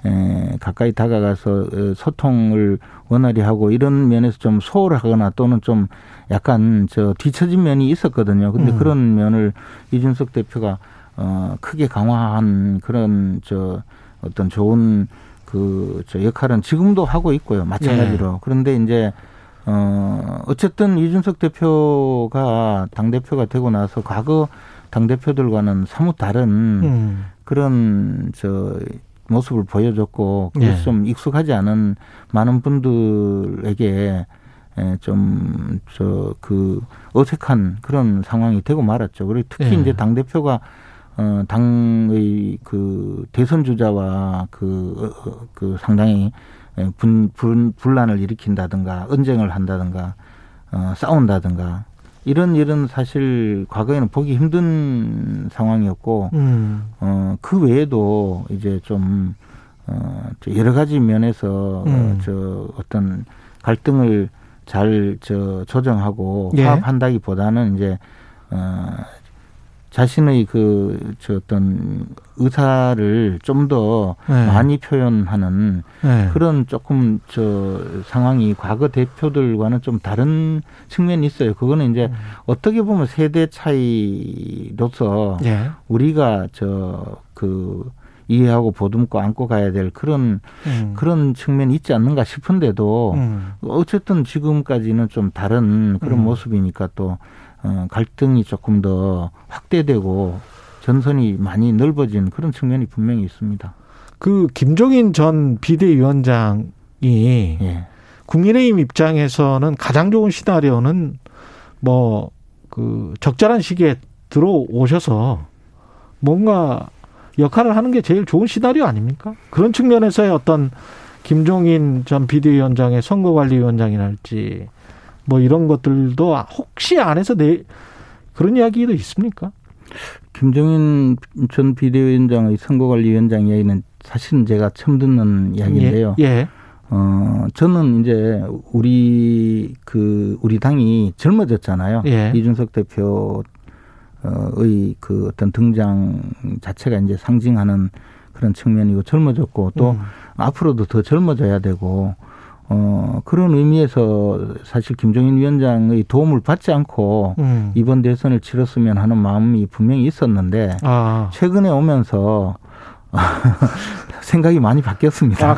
에, 0.04 0.58
가까이 0.60 0.92
다가가서 0.92 1.52
어, 1.52 1.94
소통을 1.96 2.80
원활히 3.08 3.42
하고 3.42 3.70
이런 3.70 4.08
면에서 4.08 4.40
좀 4.40 4.60
소홀하거나 4.60 5.32
또는 5.36 5.62
좀 5.62 5.88
약간 6.32 6.88
저 6.90 7.14
뒤처진 7.20 7.62
면이 7.62 7.90
있었거든요. 7.92 8.52
근데 8.52 8.72
음. 8.72 8.80
그런 8.80 9.16
면을 9.16 9.54
이준석 9.92 10.32
대표가 10.32 10.80
어 11.18 11.56
크게 11.60 11.88
강화한 11.88 12.80
그런 12.80 13.42
저 13.44 13.84
어떤 14.22 14.50
좋은 14.50 15.08
그 15.52 16.04
저 16.08 16.24
역할은 16.24 16.62
지금도 16.62 17.04
하고 17.06 17.34
있고요. 17.34 17.66
마찬가지로. 17.66 18.32
네. 18.34 18.38
그런데 18.42 18.76
이제 18.76 19.12
어 19.66 20.42
어쨌든 20.48 20.98
이준석 20.98 21.40
대표가 21.40 22.88
당 22.92 23.12
대표가 23.12 23.46
되고 23.46 23.70
나서 23.70 24.02
과거 24.02 24.48
당 24.90 25.08
대표들과는 25.08 25.86
사뭇 25.88 26.16
다른 26.18 26.50
음. 26.84 27.26
그런 27.44 28.32
저 28.36 28.78
모습을 29.28 29.64
보여줬고 29.64 30.52
그래서 30.54 30.80
예. 30.80 30.84
좀 30.84 31.06
익숙하지 31.06 31.54
않은 31.54 31.96
많은 32.32 32.62
분들에게 32.62 34.26
좀 35.02 35.80
저 35.94 36.34
그 36.40 36.82
어색한 37.14 37.78
그런 37.82 38.24
상황이 38.24 38.62
되고 38.62 38.82
말았죠. 38.82 39.28
그리고 39.28 39.48
특히 39.50 39.76
예. 39.76 39.82
이제 39.82 39.94
당 39.94 40.16
대표가 40.16 40.60
어 41.22 41.44
당의 41.48 42.58
그 42.64 43.26
대선 43.32 43.64
주자와 43.64 44.48
그그 44.50 45.14
어, 45.26 45.30
어, 45.30 45.48
그 45.54 45.78
상당히 45.80 46.32
분, 46.98 47.30
분 47.36 47.74
분란을 47.74 48.20
일으킨다든가 48.20 49.08
언쟁을 49.10 49.52
한다든가 49.52 50.16
어 50.72 50.94
싸운다든가 50.96 51.84
이런 52.26 52.56
일은 52.56 52.88
사실 52.88 53.66
과거에는 53.70 54.08
보기 54.10 54.36
힘든 54.36 55.50
상황이었고 55.52 56.30
음. 56.34 56.84
어 57.00 57.36
그 57.42 57.60
외에도 57.60 58.46
이제 58.50 58.80
좀 58.84 59.36
어, 59.88 60.30
여러 60.56 60.74
가지 60.74 61.00
면에서 61.00 61.84
음. 61.88 62.20
저 62.24 62.68
어떤 62.78 63.26
갈등을 63.64 64.30
잘 64.66 65.18
저 65.22 65.66
조정하고 65.66 66.54
예. 66.58 66.64
화합한다기보다는 66.64 67.76
이제 67.76 67.98
어 68.52 68.88
자신의 69.92 70.46
그, 70.46 71.16
저 71.20 71.36
어떤 71.36 72.08
의사를 72.38 73.40
좀더 73.44 74.16
네. 74.28 74.48
많이 74.48 74.78
표현하는 74.78 75.84
네. 76.02 76.30
그런 76.34 76.66
조금 76.66 77.20
저 77.28 77.82
상황이 78.06 78.56
과거 78.58 78.88
대표들과는 78.88 79.82
좀 79.82 80.00
다른 80.00 80.62
측면이 80.88 81.28
있어요. 81.28 81.54
그거는 81.54 81.92
이제 81.92 82.06
음. 82.06 82.14
어떻게 82.46 82.82
보면 82.82 83.06
세대 83.06 83.48
차이로서 83.48 85.38
네. 85.42 85.70
우리가 85.90 86.48
저그 86.54 87.92
이해하고 88.30 88.72
보듬고 88.72 89.20
안고 89.20 89.48
가야 89.48 89.74
될 89.74 89.90
그런 89.90 90.40
음. 90.66 90.94
그런 90.96 91.34
측면이 91.34 91.76
있지 91.76 91.94
않는가 91.94 92.24
싶은데도 92.24 93.14
음. 93.16 93.54
어쨌든 93.62 94.24
지금까지는 94.24 95.10
좀 95.10 95.32
다른 95.32 96.00
그런 96.00 96.20
음. 96.20 96.24
모습이니까 96.24 96.88
또 96.96 97.18
어, 97.64 97.88
갈등이 97.90 98.44
조금 98.44 98.82
더 98.82 99.32
확대되고 99.48 100.40
전선이 100.82 101.38
많이 101.38 101.74
넓어진 101.74 102.30
그런 102.30 102.52
측면이 102.52 102.88
분명히 102.88 103.24
있습니다. 103.24 103.74
그 104.20 104.48
김종인 104.54 105.14
전 105.14 105.58
비대위원장이 105.60 106.72
예. 107.04 107.88
국민의힘 108.26 108.80
입장에서는 108.80 109.76
가장 109.76 110.12
좋은 110.12 110.32
시나리오는 110.32 111.18
뭐 111.80 112.32
그 112.72 113.14
적절한 113.20 113.62
시기에 113.62 113.98
들어오셔서 114.30 115.46
뭔가 116.20 116.90
역할을 117.38 117.76
하는 117.76 117.92
게 117.92 118.02
제일 118.02 118.26
좋은 118.26 118.48
시나리오 118.48 118.86
아닙니까? 118.86 119.36
그런 119.52 119.74
측면에서의 119.74 120.32
어떤 120.32 120.72
김종인 121.24 122.04
전 122.06 122.26
비대위원장의 122.28 123.02
선거관리위원장이랄지 123.02 124.68
뭐 125.32 125.40
이런 125.40 125.70
것들도 125.70 126.36
혹시 126.36 127.00
안에서 127.00 127.36
내 127.36 127.64
그런 128.34 128.58
이야기도 128.58 128.92
있습니까? 128.92 129.54
김종인 130.34 131.16
전 131.50 131.74
비대위원장의 131.74 132.58
선거관리위원장 132.58 133.48
이야기는 133.48 133.84
사실은 134.02 134.46
제가 134.46 134.72
처음 134.74 135.00
듣는 135.00 135.56
이야기인데요. 135.56 136.18
예. 136.20 136.24
예. 136.24 136.48
어, 136.90 137.48
저는 137.54 138.02
이제 138.02 138.44
우리 138.74 139.74
그 139.86 140.38
우리 140.42 140.60
당이 140.60 141.14
젊어졌잖아요. 141.16 142.04
예. 142.08 142.34
이준석 142.36 142.74
대표의 142.74 143.46
그 145.00 145.30
어떤 145.30 145.54
등장 145.54 146.22
자체가 146.60 146.98
이제 146.98 147.16
상징하는 147.16 147.90
그런 148.34 148.54
측면이고 148.54 149.04
젊어졌고 149.04 149.72
또 149.78 149.92
음. 149.92 150.00
앞으로도 150.36 150.86
더 150.86 151.02
젊어져야 151.02 151.60
되고 151.60 152.16
어, 152.74 153.22
그런 153.26 153.54
의미에서 153.54 154.40
사실 154.64 154.96
김종인 154.96 155.36
위원장의 155.36 156.06
도움을 156.08 156.40
받지 156.40 156.72
않고 156.72 157.36
음. 157.38 157.72
이번 157.76 158.02
대선을 158.02 158.40
치렀으면 158.40 158.98
하는 158.98 159.18
마음이 159.18 159.66
분명히 159.66 160.06
있었는데 160.06 160.78
아. 160.82 161.30
최근에 161.34 161.70
오면서 161.70 162.56
생각이 164.22 164.62
많이 164.62 164.82
바뀌었습니다. 164.82 165.50
아, 165.50 165.58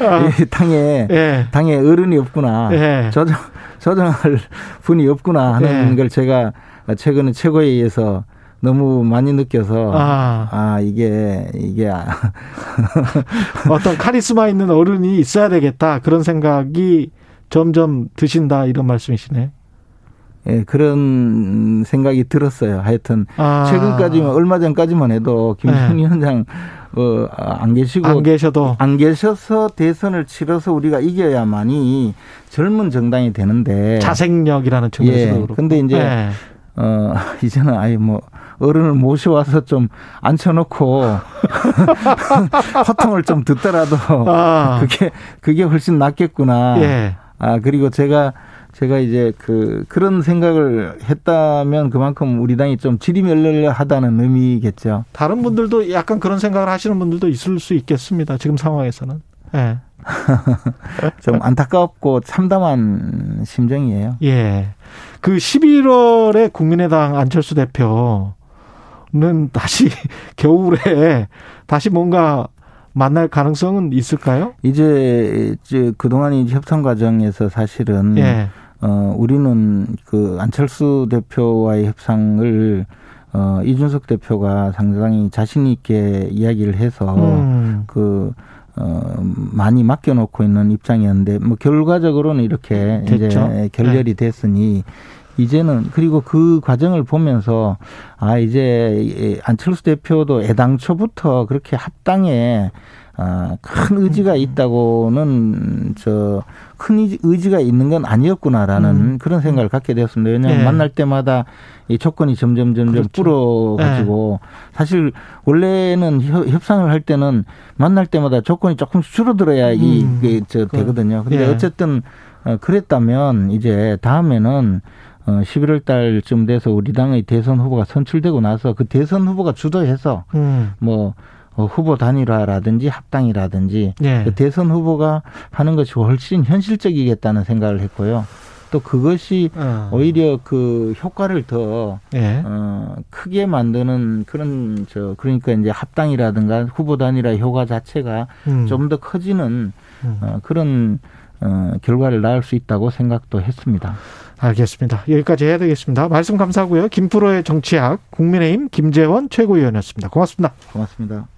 아. 0.00 0.30
당에 0.50 1.08
예. 1.10 1.46
당에 1.50 1.76
어른이 1.76 2.16
없구나. 2.16 2.70
예. 2.72 3.10
조정 3.12 3.36
조정할 3.80 4.38
분이 4.80 5.06
없구나 5.08 5.56
하는 5.56 5.90
예. 5.90 5.94
걸 5.94 6.08
제가 6.08 6.52
최근에 6.96 7.32
최고회의에서 7.32 8.24
너무 8.60 9.04
많이 9.04 9.32
느껴서 9.32 9.92
아, 9.94 10.48
아 10.50 10.80
이게 10.80 11.48
이게 11.54 11.90
어떤 13.70 13.96
카리스마 13.96 14.48
있는 14.48 14.70
어른이 14.70 15.18
있어야 15.18 15.48
되겠다 15.48 16.00
그런 16.00 16.22
생각이 16.22 17.10
점점 17.50 18.08
드신다 18.16 18.66
이런 18.66 18.86
말씀이시네. 18.86 19.52
예, 20.48 20.64
그런 20.64 21.84
생각이 21.84 22.24
들었어요. 22.24 22.80
하여튼 22.80 23.26
아. 23.36 23.66
최근까지만 23.70 24.30
얼마 24.30 24.58
전까지만 24.58 25.12
해도 25.12 25.56
김승희 25.60 25.94
네. 25.94 25.96
위원장 25.96 26.44
어, 26.92 27.26
안 27.36 27.74
계시고 27.74 28.06
안 28.06 28.22
계셔도 28.22 28.76
안 28.78 28.96
계셔서 28.96 29.68
대선을 29.68 30.24
치러서 30.24 30.72
우리가 30.72 31.00
이겨야만이 31.00 32.14
젊은 32.48 32.90
정당이 32.90 33.32
되는데 33.32 33.98
자생력이라는 33.98 34.90
측면에서 34.90 35.40
예. 35.40 35.46
근데 35.54 35.78
이제 35.80 35.98
네. 35.98 36.30
어 36.76 37.12
이제는 37.42 37.74
아예 37.74 37.96
뭐 37.98 38.22
어른을 38.58 38.92
모셔와서 38.94 39.64
좀 39.64 39.88
앉혀놓고 40.20 41.02
화통을 42.86 43.22
좀 43.22 43.44
듣더라도 43.44 43.96
아. 44.26 44.80
그게 44.80 45.10
그게 45.40 45.62
훨씬 45.62 45.98
낫겠구나. 45.98 46.80
예. 46.80 47.16
아 47.38 47.58
그리고 47.60 47.90
제가 47.90 48.32
제가 48.72 48.98
이제 48.98 49.32
그 49.38 49.84
그런 49.88 50.22
생각을 50.22 50.98
했다면 51.02 51.90
그만큼 51.90 52.40
우리 52.40 52.56
당이 52.56 52.76
좀 52.76 52.98
지리멸렬하다는 52.98 54.20
의미겠죠. 54.20 55.04
다른 55.12 55.42
분들도 55.42 55.90
약간 55.90 56.20
그런 56.20 56.38
생각을 56.38 56.68
하시는 56.68 56.98
분들도 56.98 57.28
있을 57.28 57.58
수 57.58 57.74
있겠습니다. 57.74 58.38
지금 58.38 58.56
상황에서는. 58.56 59.20
예. 59.54 59.78
좀 61.20 61.42
안타깝고 61.42 62.20
참담한 62.20 63.42
심정이에요. 63.44 64.16
예. 64.22 64.68
그 65.20 65.36
11월에 65.36 66.52
국민의당 66.52 67.16
안철수 67.16 67.54
대표 67.54 68.32
는 69.12 69.48
다시 69.52 69.88
겨울에 70.36 71.28
다시 71.66 71.88
뭔가 71.88 72.48
만날 72.92 73.28
가능성은 73.28 73.92
있을까요? 73.92 74.54
이제 74.62 75.54
이제 75.62 75.92
그동안 75.96 76.34
이 76.34 76.48
협상 76.48 76.82
과정에서 76.82 77.48
사실은 77.48 78.18
예. 78.18 78.48
어 78.80 79.14
우리는 79.16 79.86
그 80.04 80.36
안철수 80.40 81.06
대표와의 81.10 81.86
협상을 81.86 82.86
어 83.32 83.60
이준석 83.64 84.06
대표가 84.06 84.72
상당히 84.72 85.30
자신 85.30 85.66
있게 85.66 86.28
이야기를 86.30 86.76
해서 86.76 87.14
음. 87.16 87.84
그 87.86 88.32
어, 88.80 89.16
많이 89.20 89.82
맡겨놓고 89.82 90.44
있는 90.44 90.70
입장이었는데, 90.70 91.38
뭐, 91.40 91.56
결과적으로는 91.56 92.44
이렇게 92.44 93.02
됐죠? 93.06 93.26
이제 93.26 93.68
결렬이 93.72 94.14
네. 94.14 94.14
됐으니, 94.14 94.84
이제는 95.38 95.90
그리고 95.92 96.20
그 96.20 96.60
과정을 96.60 97.04
보면서 97.04 97.78
아 98.18 98.38
이제 98.38 99.40
안철수 99.44 99.82
대표도 99.82 100.42
애당초부터 100.42 101.46
그렇게 101.46 101.76
합당에 101.76 102.70
아, 103.16 103.56
큰 103.62 103.98
의지가 103.98 104.36
있다고는 104.36 105.94
저 105.96 106.44
큰 106.78 107.10
의지가 107.22 107.58
있는 107.58 107.90
건 107.90 108.06
아니었구나라는 108.06 108.90
음. 108.90 109.18
그런 109.18 109.40
생각을 109.40 109.68
갖게 109.68 109.94
되었습니다. 109.94 110.30
왜냐하면 110.30 110.58
네. 110.58 110.64
만날 110.64 110.88
때마다 110.88 111.44
이 111.88 111.98
조건이 111.98 112.36
점점 112.36 112.74
점점 112.74 112.94
그렇죠. 112.94 113.08
불어가지고 113.22 114.38
네. 114.40 114.48
사실 114.72 115.12
원래는 115.44 116.22
협상을 116.22 116.88
할 116.88 117.00
때는 117.00 117.44
만날 117.76 118.06
때마다 118.06 118.40
조건이 118.40 118.76
조금씩 118.76 119.12
줄어들어야 119.12 119.72
음. 119.72 120.20
이게 120.22 120.40
저 120.46 120.66
되거든요. 120.66 121.24
근데 121.24 121.38
네. 121.38 121.52
어쨌든 121.52 122.02
어, 122.44 122.56
그랬다면 122.60 123.50
이제 123.50 123.98
다음에는 124.00 124.80
어, 125.28 125.42
11월 125.42 125.84
달쯤 125.84 126.46
돼서 126.46 126.70
우리 126.70 126.94
당의 126.94 127.20
대선 127.22 127.60
후보가 127.60 127.84
선출되고 127.84 128.40
나서 128.40 128.72
그 128.72 128.86
대선 128.86 129.28
후보가 129.28 129.52
주도해서 129.52 130.24
음. 130.34 130.72
뭐 130.78 131.12
어, 131.54 131.66
후보 131.66 131.96
단일화라든지 131.96 132.88
합당이라든지 132.88 133.94
예. 134.02 134.22
그 134.24 134.34
대선 134.34 134.70
후보가 134.70 135.22
하는 135.50 135.76
것이 135.76 135.92
훨씬 135.94 136.44
현실적이겠다는 136.44 137.44
생각을 137.44 137.80
했고요. 137.80 138.24
또 138.70 138.80
그것이 138.80 139.50
어. 139.54 139.90
오히려 139.92 140.38
그 140.42 140.94
효과를 141.02 141.42
더 141.42 142.00
예. 142.14 142.42
어, 142.44 142.96
크게 143.10 143.44
만드는 143.44 144.24
그런 144.26 144.86
저 144.88 145.14
그러니까 145.18 145.52
이제 145.52 145.68
합당이라든가 145.68 146.64
후보 146.64 146.96
단일화 146.96 147.36
효과 147.36 147.66
자체가 147.66 148.28
음. 148.46 148.66
좀더 148.66 148.96
커지는 148.96 149.72
음. 150.04 150.18
어, 150.22 150.40
그런 150.42 151.00
어, 151.40 151.72
결과를 151.82 152.22
낳을 152.22 152.42
수 152.42 152.54
있다고 152.54 152.90
생각도 152.90 153.42
했습니다. 153.42 153.94
알겠습니다. 154.38 155.04
여기까지 155.08 155.44
해야 155.44 155.58
되겠습니다. 155.58 156.08
말씀 156.08 156.36
감사하고요. 156.36 156.88
김프로의 156.88 157.44
정치학 157.44 158.00
국민의힘 158.10 158.68
김재원 158.70 159.28
최고위원이었습니다. 159.28 160.08
고맙습니다. 160.08 160.54
고맙습니다. 160.72 161.37